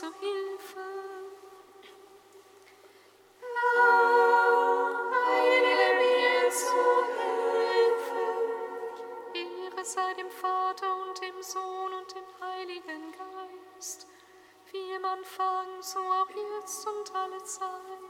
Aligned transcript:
zu 0.00 0.06
Hilfe. 0.18 0.80
Eile 5.28 5.94
mir 6.00 6.50
zu 6.50 6.84
Hilfe. 7.20 8.24
Ehre 9.34 9.84
sei 9.84 10.14
dem 10.14 10.30
Vater 10.30 10.90
und 11.02 11.20
dem 11.20 11.42
Sohn 11.42 11.92
und 11.92 12.14
dem 12.14 12.24
Heiligen 12.40 13.12
Geist, 13.12 14.06
wie 14.72 14.92
im 14.96 15.04
Anfang, 15.04 15.82
so 15.82 15.98
auch 15.98 16.30
jetzt 16.30 16.86
und 16.86 17.14
alle 17.14 17.42
Zeit. 17.44 18.09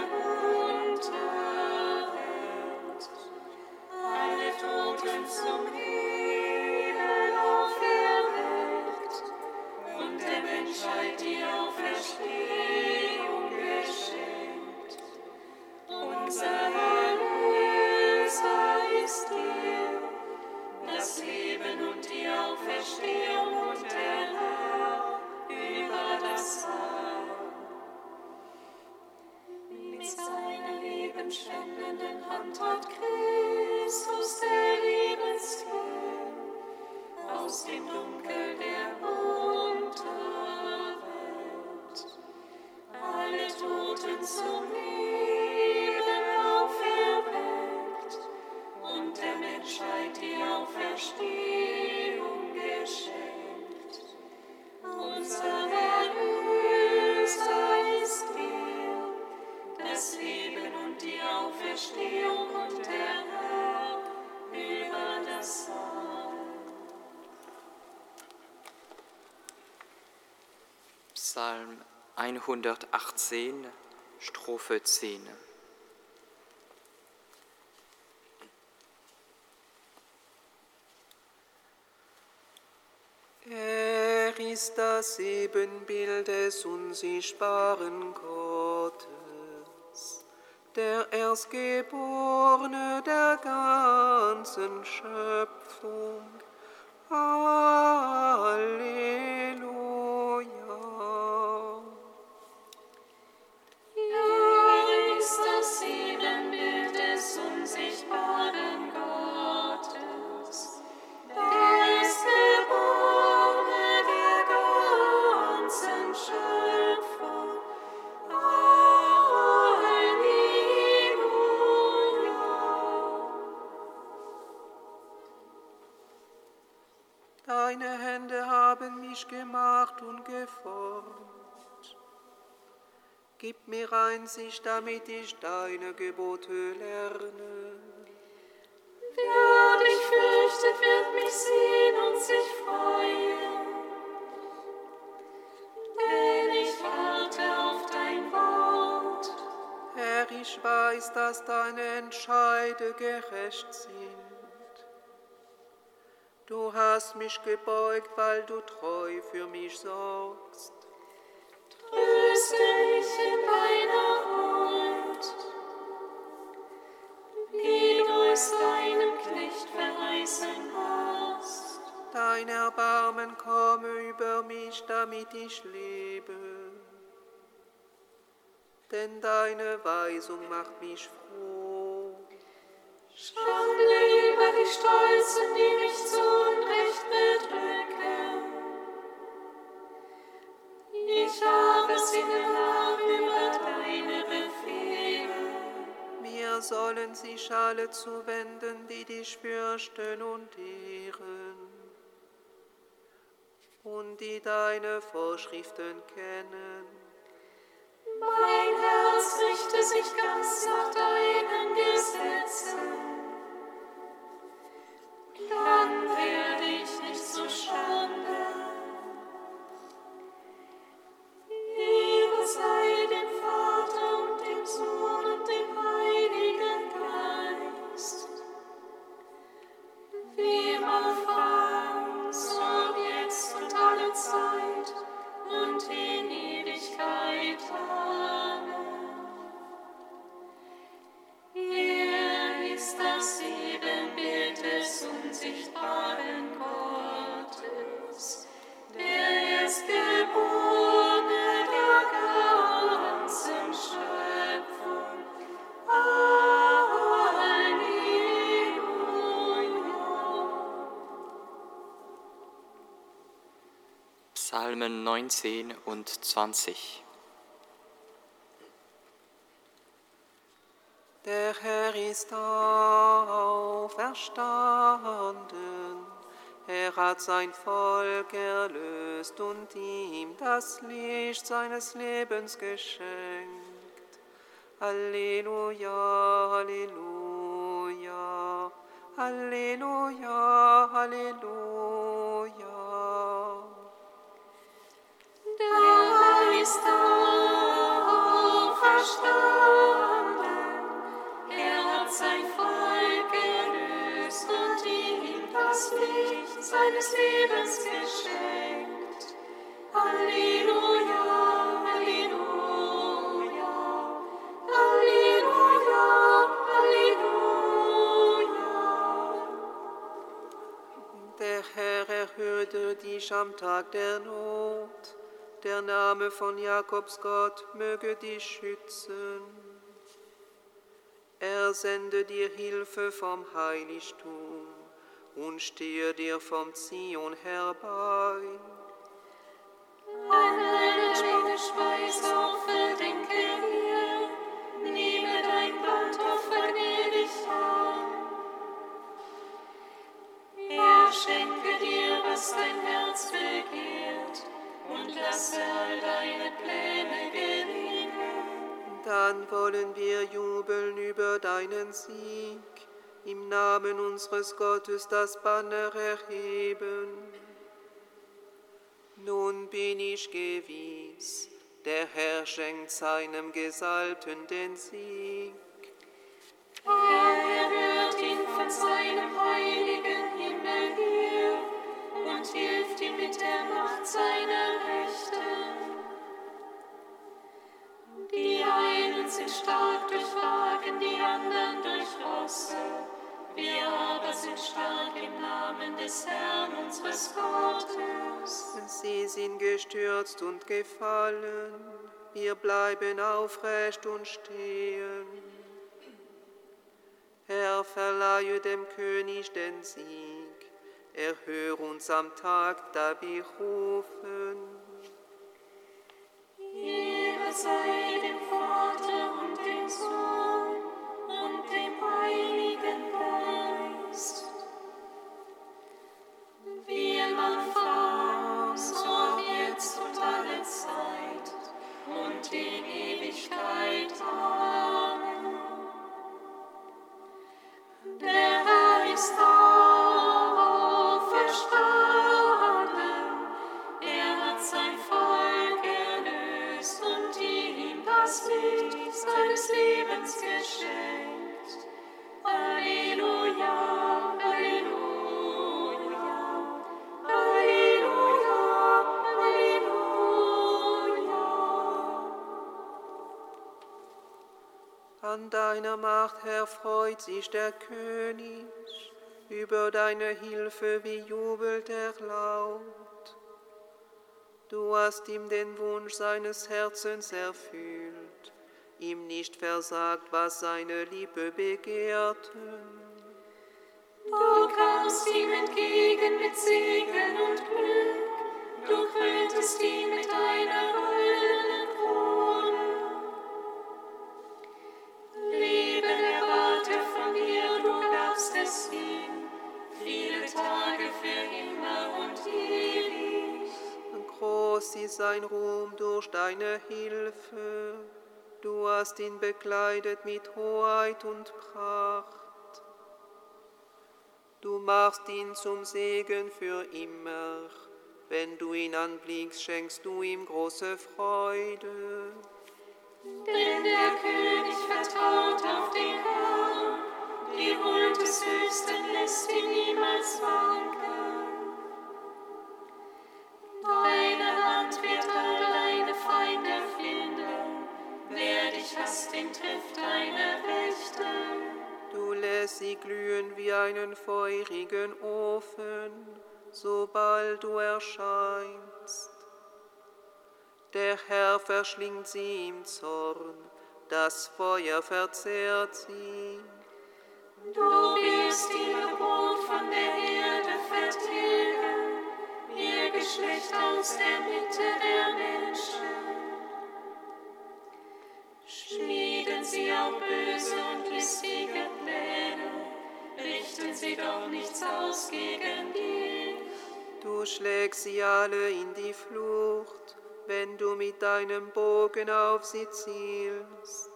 118, 72.51 73.65
Strophe 74.19 74.83
10. 74.83 75.25
Er 83.49 84.37
ist 84.37 84.77
das 84.77 85.17
Ebenbild 85.19 86.27
des 86.27 86.65
unsichtbaren 86.65 88.13
Gottes, 88.13 89.05
der 90.75 91.07
Erstgeborene 91.09 93.01
der 93.05 93.39
ganzen 93.41 94.83
Schöpfung. 94.83 96.27
Amen. 97.09 97.80
Einsicht, 134.21 134.63
damit 134.65 135.09
ich 135.09 135.35
deine 135.39 135.93
Gebote 135.93 136.73
lerne. 136.73 137.79
Wer 139.15 139.79
dich 139.79 140.01
fürchtet, 140.11 140.79
wird 140.79 141.13
mich 141.15 141.33
sehen 141.33 141.95
und 142.07 142.21
sich 142.21 142.47
freuen. 142.63 143.39
Denn 145.99 146.49
ich 146.51 146.83
warte 146.83 147.41
auf 147.57 147.85
dein 147.91 148.31
Wort. 148.31 149.31
Herr, 149.95 150.31
ich 150.39 150.63
weiß, 150.63 151.13
dass 151.13 151.43
deine 151.43 151.81
Entscheide 151.81 152.93
gerecht 152.93 153.73
sind. 153.73 153.91
Du 156.45 156.71
hast 156.73 157.15
mich 157.15 157.41
gebeugt, 157.43 158.11
weil 158.17 158.43
du 158.43 158.61
treu 158.61 159.19
für 159.31 159.47
mich 159.47 159.79
sorgst. 159.79 160.80
Ich 175.51 175.63
lebe. 175.65 176.33
Denn 178.91 179.21
deine 179.21 179.79
Weisung 179.83 180.47
macht 180.49 180.81
mich 180.81 181.07
froh. 181.07 182.15
Schande 183.15 183.99
über 184.31 184.49
die 184.57 184.69
Stolzen, 184.69 185.47
die 185.55 185.73
mich 185.83 185.97
zu 186.07 186.19
Unrecht 186.19 187.03
bedrücken. 187.09 188.30
Ich 191.13 191.45
aber 191.45 191.99
singe 191.99 192.41
nach 192.53 192.99
über 192.99 193.51
deine 193.59 194.23
Befehle. 194.23 195.41
Mir 196.21 196.61
sollen 196.61 197.13
sich 197.13 197.51
alle 197.53 197.89
zuwenden, 197.89 198.87
die 198.87 199.03
dich 199.03 199.37
fürchten 199.37 200.21
und 200.21 200.49
ehren 200.57 201.57
und 203.83 204.21
die 204.21 204.39
deine 204.39 205.01
Vorschriften 205.01 206.01
kennen. 206.15 206.85
Mein 208.19 208.75
Herz 208.79 209.37
richte 209.41 209.80
Psalmen 264.81 265.03
19 265.03 265.75
und 265.85 266.09
20. 266.09 267.03
Der 271.23 271.53
Herr 271.61 271.93
ist 271.93 272.33
auferstanden. 272.33 274.07
Er 276.65 276.95
hat 276.95 277.21
sein 277.21 277.53
Volk 277.53 278.33
erlöst 278.33 279.39
und 279.39 279.75
ihm 279.75 280.35
das 280.39 280.81
Licht 280.81 281.45
seines 281.45 281.93
Lebens 281.93 282.57
geschenkt. 282.57 283.05
Halleluja, 284.79 286.49
Halleluja, 286.53 287.91
Halleluja, 289.15 290.89
Halleluja. 290.91 292.10
Der 295.69 296.61
ist 296.61 296.83
auferstanden. 298.79 300.57
Er 301.49 301.83
hat 301.83 302.11
sein 302.11 302.45
Volk 302.55 303.31
erlöst 303.33 304.47
und 304.49 304.85
ihm 304.85 305.43
das 305.53 305.91
Licht 305.91 306.63
seines 306.63 307.07
Lebens 307.17 307.73
geschenkt. 307.77 309.35
Halleluja. 309.93 311.31
Der 321.41 321.63
Herr 321.73 322.07
erhöhte 322.07 322.95
dich 322.97 323.33
am 323.33 323.57
Tag 323.57 323.91
der 323.93 324.19
Not. 324.19 325.20
Der 325.63 325.83
Name 325.83 326.31
von 326.31 326.57
Jakobs 326.57 327.21
Gott 327.21 327.63
möge 327.75 328.15
dich 328.15 328.43
schützen. 328.43 329.41
Er 331.39 331.71
sende 331.75 332.25
dir 332.25 332.49
Hilfe 332.49 333.11
vom 333.11 333.45
Heiligtum 333.53 334.65
und 335.35 335.61
stehe 335.61 336.15
dir 336.15 336.39
vom 336.39 336.73
Zion 336.73 337.35
herbei. 337.43 338.41
Eine 340.31 341.15
schöne 341.15 341.57
Speisopfer 341.59 342.95
denke 342.97 343.27
dir, 343.29 344.91
nehme 344.91 345.43
dein 345.43 345.79
Brandopfer 345.79 346.71
gnädig 346.71 347.29
an. 347.47 348.21
Er 350.71 351.11
schenke 351.11 351.77
dir, 351.79 352.19
was 352.23 352.51
dein 352.51 352.79
Herz 352.81 353.31
begehrt, 353.31 354.10
und 354.93 355.15
lasse 355.15 355.61
all 355.61 355.99
deine 355.99 356.51
Pläne 356.61 357.31
gelingen. 357.31 358.11
Dann 359.05 359.49
wollen 359.49 359.95
wir 359.95 360.23
jubeln 360.23 360.97
über 360.97 361.39
deinen 361.39 361.91
Sieg, 361.93 362.59
im 363.25 363.49
Namen 363.49 363.99
unseres 363.99 364.55
Gottes 364.55 365.07
das 365.07 365.41
Banner 365.41 365.91
erheben. 365.95 367.09
Nun 369.17 369.67
bin 369.69 369.99
ich 369.99 370.29
gewiss, 370.31 371.49
der 371.85 372.07
Herr 372.13 372.45
schenkt 372.45 372.91
seinem 372.91 373.51
Gesalbten 373.51 374.47
den 374.47 374.75
Sieg. 374.75 375.53
Er 376.85 376.91
erhört 376.91 378.21
ihn 378.21 378.47
von 378.47 378.69
seinem 378.69 379.39
heiligen 379.39 380.10
Namen 395.81 395.97
des 395.97 396.27
Herrn 396.27 396.85
unseres 396.85 397.33
Gottes. 397.33 398.75
Sie 398.87 399.27
sind 399.27 399.59
gestürzt 399.59 400.41
und 400.41 400.65
gefallen, 400.67 401.73
wir 402.33 402.55
bleiben 402.55 403.19
aufrecht 403.19 404.05
und 404.05 404.27
stehen. 404.27 405.25
Herr, 407.47 407.83
verleihe 407.83 408.59
dem 408.59 408.87
König 408.95 409.51
den 409.51 409.83
Sieg, 409.83 410.69
erhöre 411.13 411.83
uns 411.83 412.09
am 412.09 412.33
Tag, 412.35 412.93
da 412.93 413.15
wir 413.19 413.43
rufen. 413.59 414.57
Ehre 416.57 417.51
sei 417.51 418.19
dem 418.21 418.39
Vater 418.49 419.33
und 419.41 419.57
dem 419.65 419.89
Sohn 419.89 420.77
und 421.27 421.69
dem 421.69 421.93
Heiligen 422.01 422.60
erfreut 466.45 467.21
sich 467.21 467.49
der 467.49 467.71
König, 467.71 468.65
über 469.49 469.91
deine 469.91 470.29
Hilfe 470.29 471.03
wie 471.03 471.19
jubelt 471.19 471.89
er 471.89 472.13
laut. 472.25 472.81
Du 474.69 474.95
hast 474.95 475.27
ihm 475.27 475.49
den 475.49 475.77
Wunsch 475.77 476.13
seines 476.13 476.69
Herzens 476.69 477.33
erfüllt, 477.33 478.53
ihm 478.99 479.27
nicht 479.27 479.57
versagt, 479.57 480.31
was 480.31 480.61
seine 480.61 481.03
Liebe 481.05 481.51
begehrten. 481.51 483.01
Du 484.25 484.67
kamst 484.75 485.27
ihm 485.27 485.51
entgegen 485.51 486.39
mit 486.39 486.55
Segen 486.55 487.41
und 487.49 487.57
Glück, 487.57 488.87
du 488.87 489.07
krönst 489.11 489.81
ihn 489.81 490.15
mit 490.15 490.31
deiner 490.31 490.93
goldenen 490.93 491.10
sein 505.11 505.43
Ruhm 505.43 505.95
durch 505.97 506.27
deine 506.29 506.79
Hilfe, 506.87 507.95
du 508.61 508.87
hast 508.87 509.19
ihn 509.19 509.39
bekleidet 509.39 510.23
mit 510.25 510.55
Hoheit 510.55 511.23
und 511.25 511.53
Pracht. 511.59 512.81
Du 514.61 514.79
machst 514.79 515.27
ihn 515.27 515.55
zum 515.55 515.83
Segen 515.85 516.51
für 516.51 516.83
immer. 516.93 517.69
Wenn 518.29 518.57
du 518.57 518.73
ihn 518.73 518.95
anblickst, 518.95 519.61
schenkst 519.61 520.05
du 520.05 520.21
ihm 520.21 520.45
große 520.45 520.97
Freude. 520.97 522.31
Denn 523.23 523.83
der 523.83 524.15
König 524.21 524.77
vertraut 524.87 525.61
auf 525.65 525.89
den 525.91 526.17
Herrn, 526.23 526.99
die 527.57 527.75
Huld 527.75 528.21
des 528.21 528.45
Höchsten 528.45 529.11
lässt 529.13 529.51
ihn 529.51 529.69
niemals 529.69 530.41
wanken. 530.41 531.10
Sie 542.67 542.95
glühen 542.95 543.55
wie 543.57 543.71
einen 543.71 544.15
feurigen 544.15 545.13
Ofen, 545.21 546.11
sobald 546.71 547.63
du 547.63 547.77
erscheinst. 547.77 549.31
Der 550.93 551.17
Herr 551.27 551.59
verschlingt 551.59 552.27
sie 552.27 552.67
im 552.67 552.83
Zorn, 552.83 553.55
das 554.09 554.47
Feuer 554.47 555.01
verzehrt 555.01 555.95
sie. 555.95 556.59
Du 557.73 557.79
wirst 557.79 558.71
ihr 558.73 559.15
Brot 559.15 559.59
von 559.63 559.89
der 559.89 559.99
Erde 559.99 560.75
vertilgen, 560.89 562.25
ihr 562.75 563.11
Geschlecht 563.11 563.73
aus 563.73 564.17
der 564.17 564.39
Mitte 564.41 564.81
der 565.01 565.33
Menschen. 565.35 566.21
Schmieden 568.65 569.63
sie 569.63 569.91
auch 569.93 570.19
böse 570.19 570.75
und 570.93 571.13
listige 571.13 571.87
Pläne, 572.03 572.50
richten 573.43 573.93
sie 573.93 574.15
doch 574.15 574.47
nichts 574.47 574.81
aus 574.83 575.29
gegen 575.29 575.93
dich. 575.93 576.55
Du 577.21 577.45
schlägst 577.45 578.03
sie 578.03 578.21
alle 578.21 578.69
in 578.69 578.93
die 578.93 579.13
Flucht, 579.13 580.15
wenn 580.47 580.77
du 580.77 580.95
mit 580.95 581.21
deinem 581.21 581.69
Bogen 581.71 582.29
auf 582.29 582.65
sie 582.65 582.89
zielst. 582.89 584.09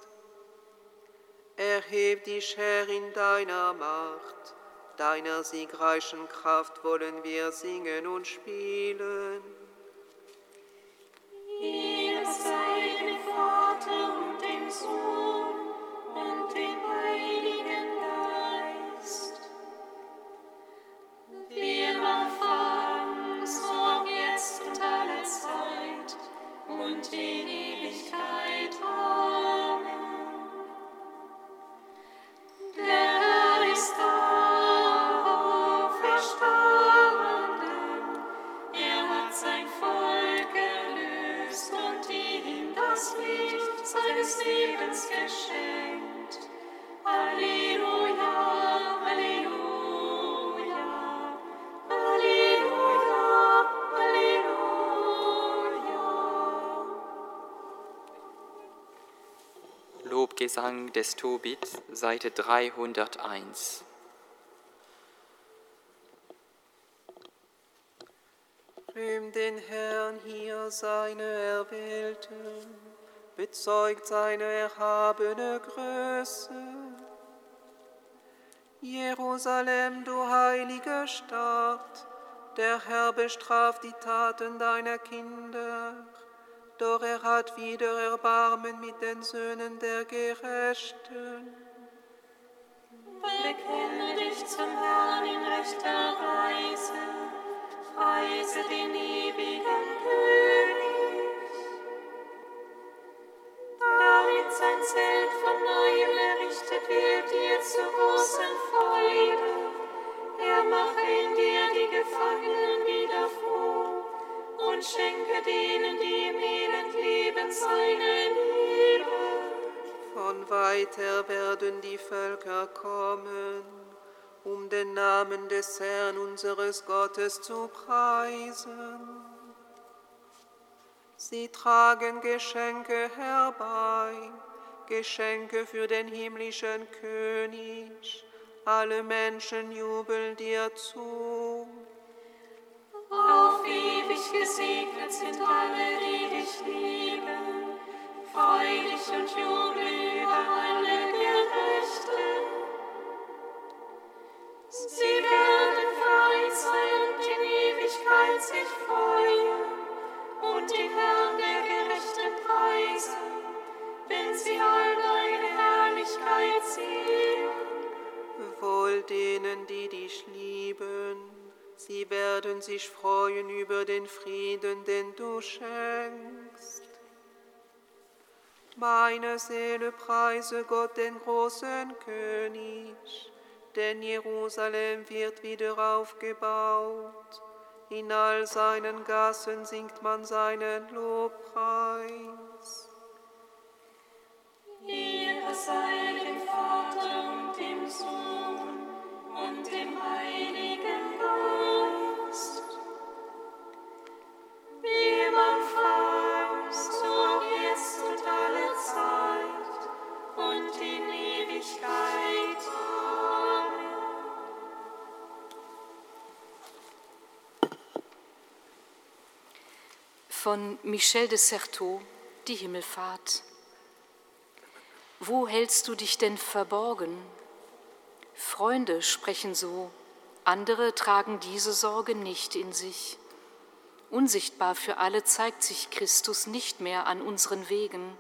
Erheb 1.58 2.24
dich, 2.26 2.58
Herr, 2.58 2.90
in 2.90 3.14
deiner 3.14 3.74
Macht, 3.74 4.56
deiner 4.98 5.44
siegreichen 5.44 6.28
Kraft 6.28 6.84
wollen 6.84 7.24
wir 7.24 7.52
singen 7.52 8.08
und 8.08 8.28
spielen. 8.28 9.42
Ehre 11.62 12.26
sei 12.26 13.06
dem 13.06 13.20
Vater 13.34 14.18
und 14.18 14.42
dem 14.42 14.70
Sohn 14.70 15.56
und 16.14 16.54
dem 16.54 16.85
und 27.14 27.35
Lobgesang 60.56 60.94
des 60.94 61.16
Tobit, 61.16 61.68
Seite 61.92 62.32
301. 62.32 63.84
Rühm 68.96 69.32
den 69.34 69.58
Herrn 69.58 70.18
hier 70.24 70.72
seine 70.72 71.24
Erwählten, 71.24 72.78
bezeugt 73.36 74.08
seine 74.08 74.46
erhabene 74.46 75.60
Größe. 75.60 76.54
Jerusalem, 78.80 80.06
du 80.06 80.26
heilige 80.30 81.06
Stadt, 81.08 82.08
der 82.56 82.80
Herr 82.88 83.12
bestraft 83.12 83.84
die 83.84 83.94
Taten 84.00 84.58
deiner 84.58 85.00
Kinder, 85.00 86.06
doch 86.78 87.02
er 87.02 87.22
hat 87.22 87.58
wieder 87.58 88.00
Erbarmen 88.12 88.80
mit 88.80 89.02
den 89.02 89.24
Söhnen 89.24 89.80
der 89.80 90.06
Gerechten. 90.06 91.56
Bekenne 93.22 94.16
dich 94.18 94.46
zum 94.46 94.70
Herrn 94.70 95.26
in 95.26 95.44
rechter 95.44 96.16
Weise, 96.20 97.02
preise 97.96 98.60
den 98.70 98.94
ewigen 98.94 99.84
König. 100.04 100.86
Damit 103.80 104.52
sein 104.52 104.84
Zelt 104.84 105.32
von 105.44 105.58
neuem 105.64 106.18
errichtet 106.30 106.90
wird 106.90 107.32
dir 107.32 107.62
zu 107.62 107.82
großen 107.96 108.54
Freude. 108.70 109.52
Er 110.40 110.64
mache 110.64 111.02
in 111.24 111.36
dir 111.36 111.66
die 111.74 111.90
Gefangenen 111.96 112.86
wieder 112.86 113.30
froh 113.30 113.55
und 114.58 114.84
schenke 114.84 115.42
denen, 115.46 115.98
die 116.00 116.28
im 116.28 116.38
Elend 116.38 116.94
leben, 116.94 117.52
seine 117.52 118.30
Liebe. 118.30 119.46
Von 120.14 120.50
weit 120.50 120.98
her 120.98 121.28
werden 121.28 121.82
die 121.82 121.98
Völker 121.98 122.68
kommen, 122.68 123.64
um 124.44 124.70
den 124.70 124.94
Namen 124.94 125.50
des 125.50 125.80
Herrn 125.80 126.18
unseres 126.18 126.86
Gottes 126.86 127.42
zu 127.42 127.68
preisen. 127.68 129.00
Sie 131.18 131.48
tragen 131.50 132.22
Geschenke 132.22 133.10
herbei, 133.16 134.14
Geschenke 134.88 135.66
für 135.66 135.88
den 135.88 136.08
himmlischen 136.08 136.90
König. 137.02 138.26
Alle 138.66 139.04
Menschen 139.04 139.72
jubeln 139.72 140.36
dir 140.36 140.74
zu. 140.76 141.68
Auf 143.16 143.66
ewig 143.66 144.32
gesegnet 144.32 145.12
sind 145.12 145.40
alle, 145.42 146.00
die 146.04 146.36
dich 146.36 146.62
lieben. 146.66 147.80
Freu 148.32 148.68
dich 148.90 149.08
und 149.16 149.30
jubel 149.32 150.22
über 150.22 150.44
alle 150.62 150.98
Gerechten. 151.12 152.26
Sie 154.70 155.18
werden 155.32 155.90
vereint 156.02 156.54
sein 156.54 157.00
und 157.08 157.24
in 157.26 157.42
Ewigkeit 157.64 158.42
sich 158.42 158.70
freuen 158.86 159.76
und 160.42 160.70
den 160.70 160.92
Herrn 160.92 161.38
der 161.38 161.62
Gerechten 161.64 162.32
preisen, 162.46 163.26
wenn 164.10 164.36
sie 164.36 164.60
all 164.60 164.96
deine 164.96 165.48
Herrlichkeit 165.58 166.66
sehen. 166.66 167.50
Wohl 168.60 169.02
denen, 169.04 169.66
die 169.68 169.88
dich 169.88 170.26
lieben, 170.34 171.35
sie 171.88 172.10
werden 172.10 172.62
sich 172.62 172.90
freuen 172.90 173.50
über 173.50 173.86
den 173.86 174.08
Frieden, 174.08 174.84
den 174.86 175.16
du 175.16 175.42
schenkst. 175.42 176.84
Meine 178.78 179.40
Seele 179.40 179.92
preise 179.92 180.64
Gott, 180.64 180.98
den 180.98 181.20
großen 181.20 181.94
König, 182.04 183.32
denn 183.76 184.02
Jerusalem 184.02 185.08
wird 185.10 185.44
wieder 185.44 185.78
aufgebaut. 185.78 187.42
In 187.90 188.12
all 188.12 188.48
seinen 188.48 189.04
Gassen 189.06 189.66
singt 189.66 190.02
man 190.02 190.26
seinen 190.26 190.90
Lobpreis. 190.90 192.90
Ehre 194.88 195.54
sei 195.54 196.26
dem 196.26 196.48
Vater 196.48 196.55
Von 220.46 220.78
Michel 220.84 221.28
de 221.28 221.40
Certeau, 221.40 222.00
Die 222.48 222.54
Himmelfahrt. 222.54 223.42
Wo 225.20 225.48
hältst 225.48 225.88
du 225.88 225.96
dich 225.96 226.20
denn 226.20 226.38
verborgen? 226.38 227.18
Freunde 228.36 229.02
sprechen 229.02 229.56
so, 229.56 229.90
andere 230.44 230.94
tragen 230.94 231.40
diese 231.40 231.74
Sorge 231.74 232.14
nicht 232.14 232.56
in 232.56 232.74
sich. 232.74 233.18
Unsichtbar 234.12 234.76
für 234.76 234.98
alle 234.98 235.24
zeigt 235.24 235.64
sich 235.64 235.90
Christus 235.90 236.46
nicht 236.46 236.80
mehr 236.80 237.08
an 237.08 237.24
unseren 237.24 237.68
Wegen. 237.70 238.16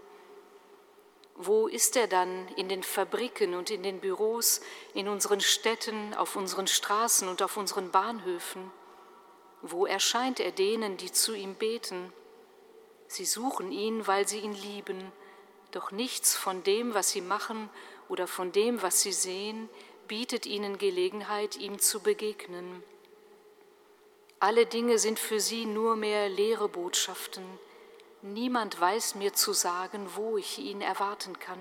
Wo 1.35 1.67
ist 1.67 1.95
er 1.95 2.07
dann 2.07 2.47
in 2.55 2.69
den 2.69 2.81
Fabriken 2.81 3.53
und 3.53 3.69
in 3.69 3.83
den 3.83 3.99
Büros, 3.99 4.61
in 4.95 5.07
unseren 5.09 5.41
Städten, 5.41 6.15
auf 6.15 6.35
unseren 6.35 6.65
Straßen 6.65 7.27
und 7.27 7.43
auf 7.43 7.55
unseren 7.55 7.91
Bahnhöfen? 7.91 8.71
Wo 9.67 9.87
erscheint 9.87 10.39
er 10.39 10.51
denen, 10.51 10.95
die 10.95 11.11
zu 11.11 11.33
ihm 11.33 11.55
beten? 11.55 12.13
Sie 13.07 13.25
suchen 13.25 13.71
ihn, 13.71 14.05
weil 14.05 14.27
sie 14.27 14.37
ihn 14.37 14.53
lieben, 14.53 15.11
doch 15.71 15.89
nichts 15.89 16.35
von 16.35 16.61
dem, 16.61 16.93
was 16.93 17.09
sie 17.09 17.21
machen 17.21 17.71
oder 18.07 18.27
von 18.27 18.51
dem, 18.51 18.83
was 18.83 19.01
sie 19.01 19.11
sehen, 19.11 19.67
bietet 20.07 20.45
ihnen 20.45 20.77
Gelegenheit, 20.77 21.57
ihm 21.57 21.79
zu 21.79 21.99
begegnen. 21.99 22.83
Alle 24.39 24.67
Dinge 24.67 24.99
sind 24.99 25.17
für 25.17 25.39
sie 25.39 25.65
nur 25.65 25.95
mehr 25.95 26.29
leere 26.29 26.69
Botschaften. 26.69 27.43
Niemand 28.21 28.79
weiß 28.79 29.15
mir 29.15 29.33
zu 29.33 29.51
sagen, 29.51 30.11
wo 30.13 30.37
ich 30.37 30.59
ihn 30.59 30.81
erwarten 30.81 31.39
kann. 31.39 31.59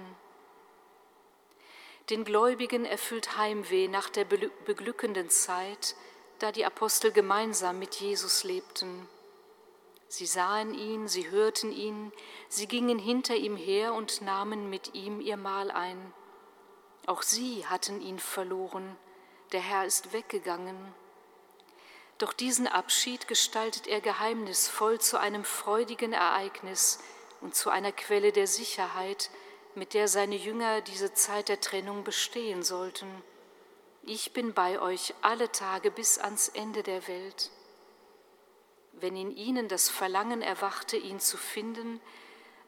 Den 2.10 2.26
Gläubigen 2.26 2.84
erfüllt 2.84 3.38
Heimweh 3.38 3.88
nach 3.88 4.10
der 4.10 4.26
beglückenden 4.26 5.30
Zeit, 5.30 5.96
da 6.38 6.52
die 6.52 6.64
Apostel 6.64 7.12
gemeinsam 7.12 7.78
mit 7.78 7.96
Jesus 7.96 8.44
lebten. 8.44 9.08
Sie 10.08 10.26
sahen 10.26 10.74
ihn, 10.74 11.08
sie 11.08 11.30
hörten 11.30 11.72
ihn, 11.72 12.12
sie 12.48 12.68
gingen 12.68 12.98
hinter 12.98 13.34
ihm 13.34 13.56
her 13.56 13.94
und 13.94 14.20
nahmen 14.20 14.70
mit 14.70 14.94
ihm 14.94 15.20
ihr 15.20 15.36
Mahl 15.36 15.70
ein. 15.70 16.12
Auch 17.06 17.22
sie 17.22 17.66
hatten 17.66 18.00
ihn 18.00 18.18
verloren, 18.18 18.96
der 19.52 19.60
Herr 19.60 19.84
ist 19.84 20.12
weggegangen. 20.12 20.94
Doch 22.18 22.32
diesen 22.32 22.68
Abschied 22.68 23.26
gestaltet 23.26 23.86
er 23.86 24.00
geheimnisvoll 24.00 25.00
zu 25.00 25.18
einem 25.18 25.44
freudigen 25.44 26.12
Ereignis 26.12 27.00
und 27.40 27.54
zu 27.54 27.70
einer 27.70 27.92
Quelle 27.92 28.32
der 28.32 28.46
Sicherheit, 28.46 29.30
mit 29.74 29.94
der 29.94 30.06
seine 30.06 30.36
Jünger 30.36 30.80
diese 30.80 31.12
Zeit 31.14 31.48
der 31.48 31.60
Trennung 31.60 32.04
bestehen 32.04 32.62
sollten. 32.62 33.08
Ich 34.06 34.34
bin 34.34 34.52
bei 34.52 34.82
euch 34.82 35.14
alle 35.22 35.50
Tage 35.50 35.90
bis 35.90 36.18
ans 36.18 36.48
Ende 36.48 36.82
der 36.82 37.08
Welt. 37.08 37.50
Wenn 38.92 39.16
in 39.16 39.34
ihnen 39.34 39.66
das 39.66 39.88
Verlangen 39.88 40.42
erwachte, 40.42 40.98
ihn 40.98 41.20
zu 41.20 41.38
finden, 41.38 42.02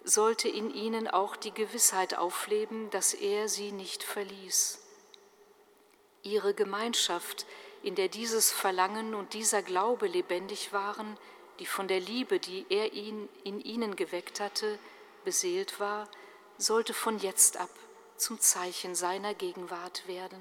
sollte 0.03 0.49
in 0.49 0.73
ihnen 0.73 1.09
auch 1.09 1.37
die 1.37 1.53
Gewissheit 1.53 2.17
aufleben, 2.17 2.89
dass 2.89 3.13
er 3.13 3.51
sie 3.51 3.71
nicht 3.71 4.03
verließ. 4.03 4.79
Ihre 6.23 6.55
Gemeinschaft, 6.55 7.45
in 7.83 7.97
der 7.97 8.09
dieses 8.09 8.51
Verlangen 8.51 9.15
und 9.15 9.35
dieser 9.35 9.61
Glaube 9.61 10.07
lebendig 10.07 10.73
waren, 10.73 11.19
die 11.59 11.67
von 11.67 11.87
der 11.87 12.01
Liebe, 12.01 12.41
die 12.41 12.65
er 12.71 12.95
ihn 12.95 13.29
in 13.45 13.61
ihnen 13.61 13.95
geweckt 13.95 14.41
hatte, 14.41 14.79
beseelt 15.27 15.81
war, 15.81 16.09
sollte 16.57 16.95
von 16.95 17.19
jetzt 17.19 17.59
ab 17.59 17.71
zum 18.17 18.41
Zeichen 18.41 18.95
seiner 18.95 19.35
Gegenwart 19.35 20.09
werden. 20.09 20.41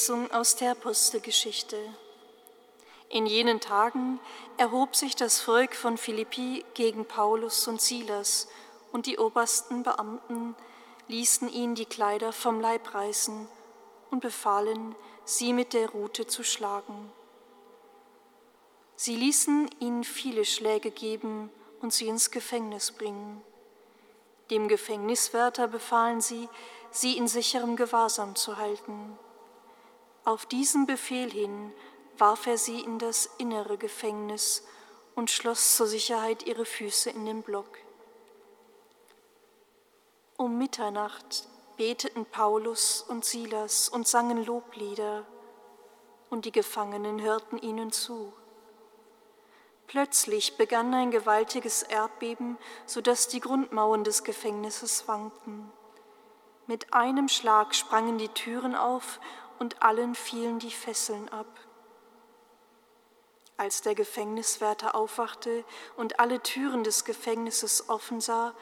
Lesung 0.00 0.30
aus 0.30 0.56
der 0.56 0.70
Apostelgeschichte. 0.70 1.76
In 3.10 3.26
jenen 3.26 3.60
Tagen 3.60 4.18
erhob 4.56 4.96
sich 4.96 5.14
das 5.14 5.42
Volk 5.42 5.74
von 5.76 5.98
Philippi 5.98 6.64
gegen 6.72 7.04
Paulus 7.04 7.68
und 7.68 7.82
Silas, 7.82 8.48
und 8.92 9.04
die 9.04 9.18
obersten 9.18 9.82
Beamten 9.82 10.56
ließen 11.08 11.50
ihnen 11.50 11.74
die 11.74 11.84
Kleider 11.84 12.32
vom 12.32 12.62
Leib 12.62 12.94
reißen 12.94 13.46
und 14.10 14.20
befahlen, 14.20 14.96
sie 15.26 15.52
mit 15.52 15.74
der 15.74 15.90
Rute 15.90 16.26
zu 16.26 16.44
schlagen. 16.44 17.12
Sie 18.96 19.16
ließen 19.16 19.68
ihnen 19.80 20.04
viele 20.04 20.46
Schläge 20.46 20.92
geben 20.92 21.50
und 21.82 21.92
sie 21.92 22.08
ins 22.08 22.30
Gefängnis 22.30 22.90
bringen. 22.92 23.42
Dem 24.50 24.66
Gefängniswärter 24.66 25.68
befahlen 25.68 26.22
sie, 26.22 26.48
sie 26.90 27.18
in 27.18 27.28
sicherem 27.28 27.76
Gewahrsam 27.76 28.34
zu 28.34 28.56
halten. 28.56 29.18
Auf 30.24 30.46
diesen 30.46 30.86
Befehl 30.86 31.30
hin 31.30 31.72
warf 32.18 32.46
er 32.46 32.58
sie 32.58 32.80
in 32.80 32.98
das 32.98 33.26
innere 33.38 33.78
Gefängnis 33.78 34.66
und 35.14 35.30
schloss 35.30 35.76
zur 35.76 35.86
Sicherheit 35.86 36.46
ihre 36.46 36.66
Füße 36.66 37.10
in 37.10 37.24
den 37.24 37.42
Block. 37.42 37.78
Um 40.36 40.58
Mitternacht 40.58 41.48
beteten 41.76 42.26
Paulus 42.26 43.02
und 43.02 43.24
Silas 43.24 43.88
und 43.88 44.06
sangen 44.06 44.44
Loblieder, 44.44 45.26
und 46.28 46.44
die 46.44 46.52
Gefangenen 46.52 47.20
hörten 47.20 47.58
ihnen 47.58 47.90
zu. 47.90 48.32
Plötzlich 49.86 50.56
begann 50.56 50.94
ein 50.94 51.10
gewaltiges 51.10 51.82
Erdbeben, 51.82 52.56
so 52.86 53.00
dass 53.00 53.26
die 53.26 53.40
Grundmauern 53.40 54.04
des 54.04 54.22
Gefängnisses 54.22 55.08
wankten. 55.08 55.72
Mit 56.66 56.94
einem 56.94 57.28
Schlag 57.28 57.74
sprangen 57.74 58.16
die 58.16 58.28
Türen 58.28 58.76
auf 58.76 59.18
und 59.60 59.82
allen 59.82 60.16
fielen 60.16 60.58
die 60.58 60.72
Fesseln 60.72 61.28
ab. 61.28 61.46
Als 63.56 63.82
der 63.82 63.94
Gefängniswärter 63.94 64.94
aufwachte 64.94 65.64
und 65.96 66.18
alle 66.18 66.42
Türen 66.42 66.82
des 66.82 67.04
Gefängnisses 67.04 67.88
offen 67.90 68.20
sah, 68.20 68.54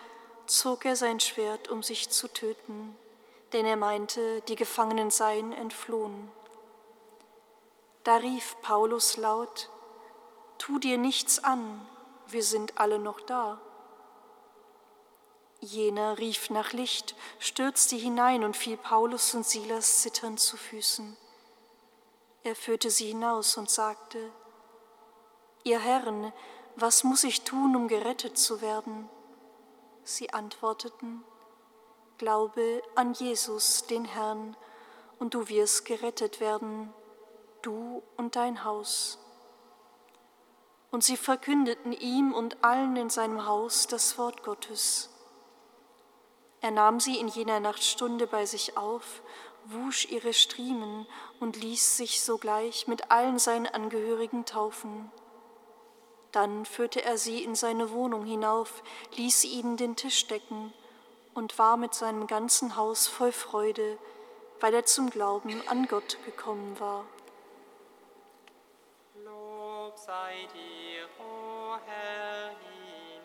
zog 0.47 0.85
er 0.85 0.97
sein 0.97 1.21
Schwert, 1.21 1.69
um 1.69 1.85
sich 1.85 2.11
zu 2.11 2.27
töten, 2.27 2.97
denn 3.53 3.65
er 3.65 3.77
meinte, 3.77 4.43
die 4.49 4.57
Gefangenen 4.57 5.11
seien 5.11 5.53
entflohen. 5.53 6.31
Da 8.03 8.17
rief 8.17 8.57
Paulus 8.61 9.17
laut, 9.17 9.71
Tu 10.59 10.81
dir 10.81 10.99
nichts 10.99 11.45
an, 11.45 11.87
wir 12.27 12.43
sind 12.43 12.79
alle 12.79 12.99
noch 12.99 13.21
da. 13.21 13.61
Jener 15.61 16.19
rief 16.19 16.51
nach 16.51 16.73
Licht, 16.73 17.17
stürzte 17.41 17.97
hinein 17.97 18.45
und 18.45 18.57
fiel 18.57 18.77
Paulus 18.77 19.35
und 19.35 19.45
Silas 19.45 20.03
zitternd 20.03 20.39
zu 20.39 20.57
Füßen. 20.57 21.17
Er 22.45 22.55
führte 22.55 22.91
sie 22.91 23.09
hinaus 23.09 23.57
und 23.57 23.69
sagte, 23.69 24.31
Ihr 25.65 25.81
Herren, 25.81 26.33
was 26.77 27.03
muss 27.03 27.25
ich 27.25 27.43
tun, 27.43 27.75
um 27.75 27.89
gerettet 27.89 28.39
zu 28.39 28.61
werden? 28.61 29.11
Sie 30.05 30.33
antworteten, 30.33 31.25
Glaube 32.19 32.83
an 32.95 33.13
Jesus, 33.15 33.87
den 33.87 34.05
Herrn, 34.05 34.57
und 35.19 35.35
du 35.35 35.49
wirst 35.49 35.85
gerettet 35.85 36.41
werden, 36.41 36.95
du 37.63 38.03
und 38.17 38.37
dein 38.37 38.65
Haus. 38.65 39.19
Und 40.91 41.03
sie 41.03 41.17
verkündeten 41.17 41.93
ihm 41.93 42.33
und 42.33 42.63
allen 42.65 42.97
in 42.97 43.11
seinem 43.11 43.45
Haus 43.45 43.89
das 43.89 44.17
Wort 44.17 44.43
Gottes. 44.45 45.11
Er 46.61 46.71
nahm 46.73 46.99
sie 46.99 47.19
in 47.19 47.29
jener 47.29 47.61
Nachtstunde 47.61 48.27
bei 48.27 48.45
sich 48.45 48.77
auf, 48.77 49.23
wusch 49.65 50.07
ihre 50.07 50.33
Striemen 50.33 51.07
und 51.41 51.57
ließ 51.57 51.97
sich 51.97 52.23
sogleich 52.23 52.89
mit 52.89 53.11
allen 53.11 53.39
seinen 53.39 53.67
Angehörigen 53.67 54.45
taufen. 54.45 55.11
Dann 56.33 56.65
führte 56.65 57.05
er 57.05 57.17
sie 57.17 57.43
in 57.45 57.55
seine 57.55 57.91
Wohnung 57.91 58.25
hinauf, 58.25 58.83
ließ 59.17 59.45
ihnen 59.45 59.77
den 59.77 59.97
Tisch 59.97 60.27
decken 60.27 60.73
und 61.35 61.59
war 61.59 61.77
mit 61.77 61.95
seinem 61.95 62.27
ganzen 62.27 62.77
Haus 62.77 63.07
voll 63.07 63.33
Freude, 63.33 63.99
weil 64.61 64.75
er 64.75 64.85
zum 64.85 65.11
Glauben 65.11 65.63
an 65.69 65.87
Gott 65.87 66.19
gekommen 66.25 66.79
war. 66.81 67.05
Lob 69.25 69.97
sei 69.97 70.49
dir, 70.53 71.07
o 71.19 71.23
oh 71.23 71.77
Herr, 71.87 72.51
in 72.51 73.23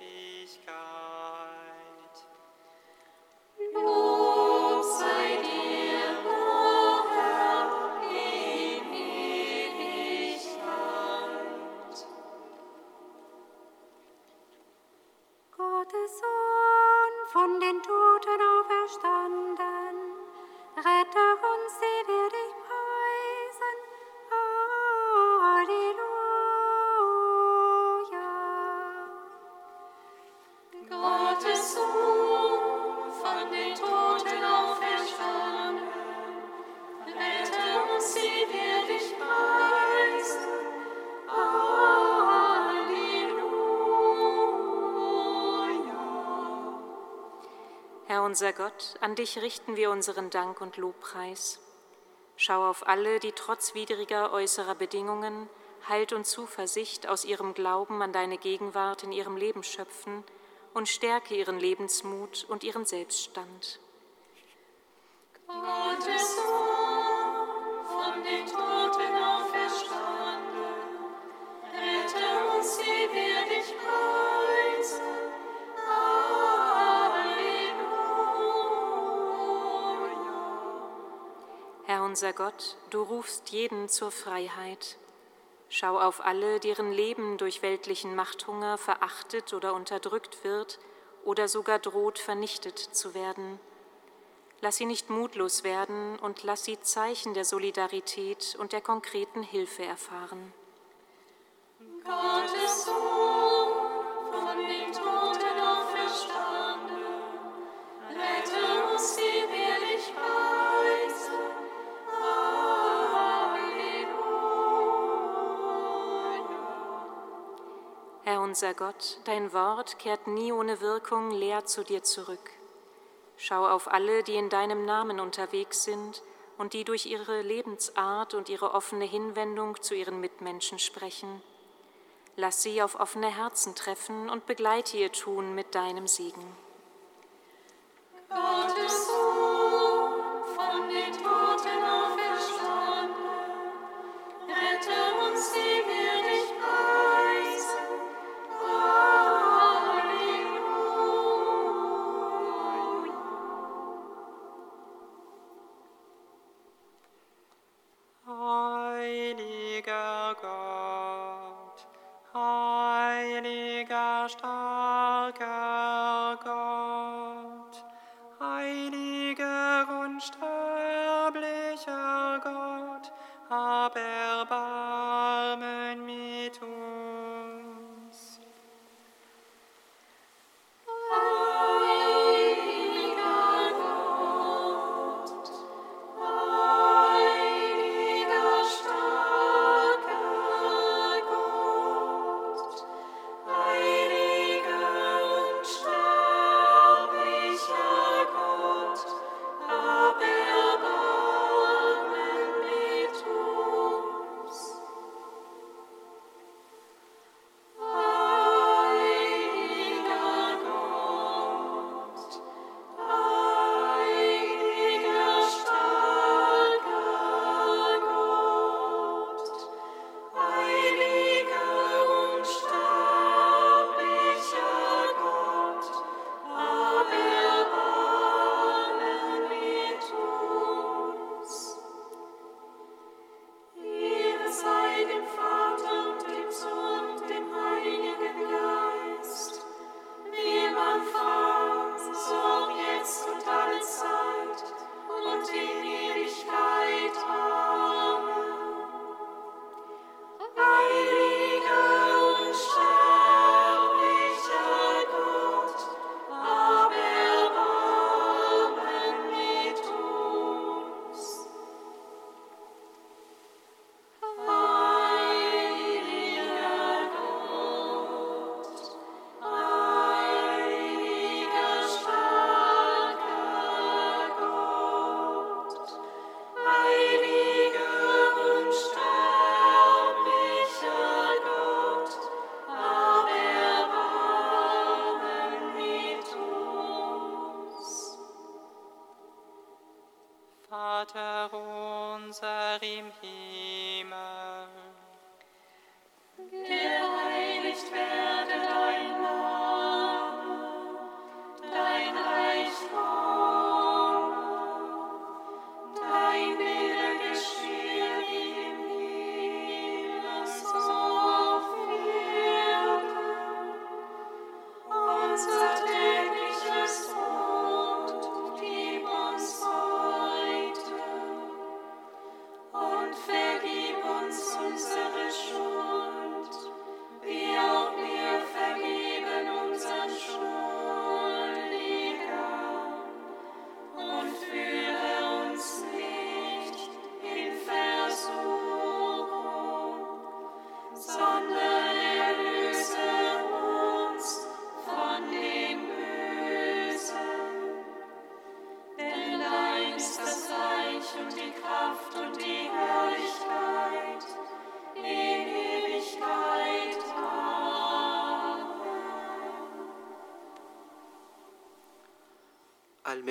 Ewigkeit. 0.00 0.93
Den 17.64 17.80
Toten 17.82 18.40
auferstanden, 18.52 19.96
rette 20.76 21.24
uns, 21.40 21.53
unser 48.34 48.52
Gott, 48.52 48.96
an 49.00 49.14
dich 49.14 49.38
richten 49.38 49.76
wir 49.76 49.92
unseren 49.92 50.28
Dank 50.28 50.60
und 50.60 50.76
Lobpreis. 50.76 51.60
Schau 52.34 52.68
auf 52.68 52.84
alle, 52.88 53.20
die 53.20 53.30
trotz 53.30 53.76
widriger 53.76 54.32
äußerer 54.32 54.74
Bedingungen 54.74 55.48
Halt 55.88 56.12
und 56.12 56.26
Zuversicht 56.26 57.06
aus 57.06 57.24
ihrem 57.24 57.54
Glauben 57.54 58.02
an 58.02 58.12
deine 58.12 58.36
Gegenwart 58.36 59.04
in 59.04 59.12
ihrem 59.12 59.36
Leben 59.36 59.62
schöpfen 59.62 60.24
und 60.72 60.88
stärke 60.88 61.36
ihren 61.36 61.60
Lebensmut 61.60 62.44
und 62.48 62.64
ihren 62.64 62.84
Selbststand. 62.84 63.78
Gottes 65.46 66.34
Sohn, 66.34 67.86
von 67.86 68.24
den 68.24 68.46
Toten 68.46 69.14
auferstanden, 69.14 70.74
rette 71.72 72.56
uns, 72.56 72.78
die 72.78 73.14
wir 73.14 73.56
dich 73.56 73.76
preisen. 73.78 74.23
Unser 82.14 82.32
Gott, 82.32 82.76
du 82.90 83.02
rufst 83.02 83.50
jeden 83.50 83.88
zur 83.88 84.12
Freiheit. 84.12 84.98
Schau 85.68 85.98
auf 85.98 86.24
alle, 86.24 86.60
deren 86.60 86.92
Leben 86.92 87.38
durch 87.38 87.60
weltlichen 87.60 88.14
Machthunger 88.14 88.78
verachtet 88.78 89.52
oder 89.52 89.74
unterdrückt 89.74 90.44
wird 90.44 90.78
oder 91.24 91.48
sogar 91.48 91.80
droht 91.80 92.20
vernichtet 92.20 92.78
zu 92.78 93.14
werden. 93.14 93.58
Lass 94.60 94.76
sie 94.76 94.86
nicht 94.86 95.10
mutlos 95.10 95.64
werden 95.64 96.16
und 96.20 96.44
lass 96.44 96.64
sie 96.64 96.80
Zeichen 96.80 97.34
der 97.34 97.44
Solidarität 97.44 98.54
und 98.60 98.70
der 98.70 98.80
konkreten 98.80 99.42
Hilfe 99.42 99.84
erfahren. 99.84 100.54
Gottes 102.04 102.84
Sohn, 102.84 102.94
von 104.30 104.56
den 104.68 104.92
Toten 104.92 105.60
auferstanden, 105.60 106.53
unser 118.54 118.72
Gott, 118.72 119.18
dein 119.24 119.52
Wort 119.52 119.98
kehrt 119.98 120.28
nie 120.28 120.52
ohne 120.52 120.80
Wirkung 120.80 121.32
leer 121.32 121.64
zu 121.64 121.82
dir 121.82 122.04
zurück. 122.04 122.52
Schau 123.36 123.66
auf 123.66 123.90
alle, 123.90 124.22
die 124.22 124.36
in 124.36 124.48
deinem 124.48 124.84
Namen 124.84 125.18
unterwegs 125.18 125.82
sind 125.82 126.22
und 126.56 126.72
die 126.72 126.84
durch 126.84 127.06
ihre 127.06 127.42
Lebensart 127.42 128.32
und 128.32 128.48
ihre 128.48 128.72
offene 128.72 129.06
Hinwendung 129.06 129.82
zu 129.82 129.96
ihren 129.96 130.20
Mitmenschen 130.20 130.78
sprechen. 130.78 131.42
Lass 132.36 132.62
sie 132.62 132.80
auf 132.80 132.94
offene 133.00 133.26
Herzen 133.26 133.74
treffen 133.74 134.30
und 134.30 134.46
begleite 134.46 134.98
ihr 134.98 135.10
Tun 135.10 135.56
mit 135.56 135.74
deinem 135.74 136.06
Segen. 136.06 136.46
Gottes 138.28 139.08
Sohn, 139.08 140.12
von 140.54 140.88
den 140.88 141.12
Toten 141.12 141.82
auferstanden, 141.82 143.16
rette 144.46 145.26
uns, 145.26 145.52
die 145.54 145.82
wir 145.88 146.23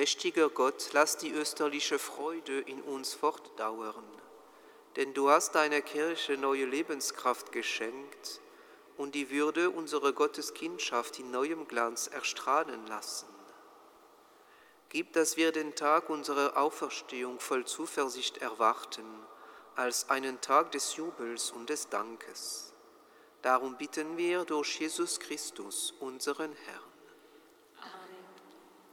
Allmächtiger 0.04 0.50
Gott, 0.50 0.90
lass 0.92 1.16
die 1.16 1.30
österliche 1.30 1.98
Freude 1.98 2.60
in 2.60 2.82
uns 2.82 3.14
fortdauern, 3.14 4.04
denn 4.96 5.14
du 5.14 5.30
hast 5.30 5.54
deiner 5.54 5.80
Kirche 5.80 6.36
neue 6.36 6.66
Lebenskraft 6.66 7.52
geschenkt 7.52 8.42
und 8.98 9.14
die 9.14 9.30
Würde 9.30 9.70
unserer 9.70 10.12
Gotteskindschaft 10.12 11.18
in 11.20 11.30
neuem 11.30 11.66
Glanz 11.68 12.06
erstrahlen 12.06 12.86
lassen. 12.86 13.28
Gib, 14.90 15.14
dass 15.14 15.38
wir 15.38 15.52
den 15.52 15.74
Tag 15.74 16.10
unserer 16.10 16.58
Auferstehung 16.58 17.40
voll 17.40 17.64
Zuversicht 17.64 18.36
erwarten, 18.36 19.06
als 19.74 20.10
einen 20.10 20.38
Tag 20.42 20.72
des 20.72 20.96
Jubels 20.96 21.50
und 21.50 21.70
des 21.70 21.88
Dankes. 21.88 22.74
Darum 23.40 23.78
bitten 23.78 24.18
wir 24.18 24.44
durch 24.44 24.80
Jesus 24.80 25.18
Christus, 25.18 25.94
unseren 25.98 26.52
Herrn. 26.52 26.93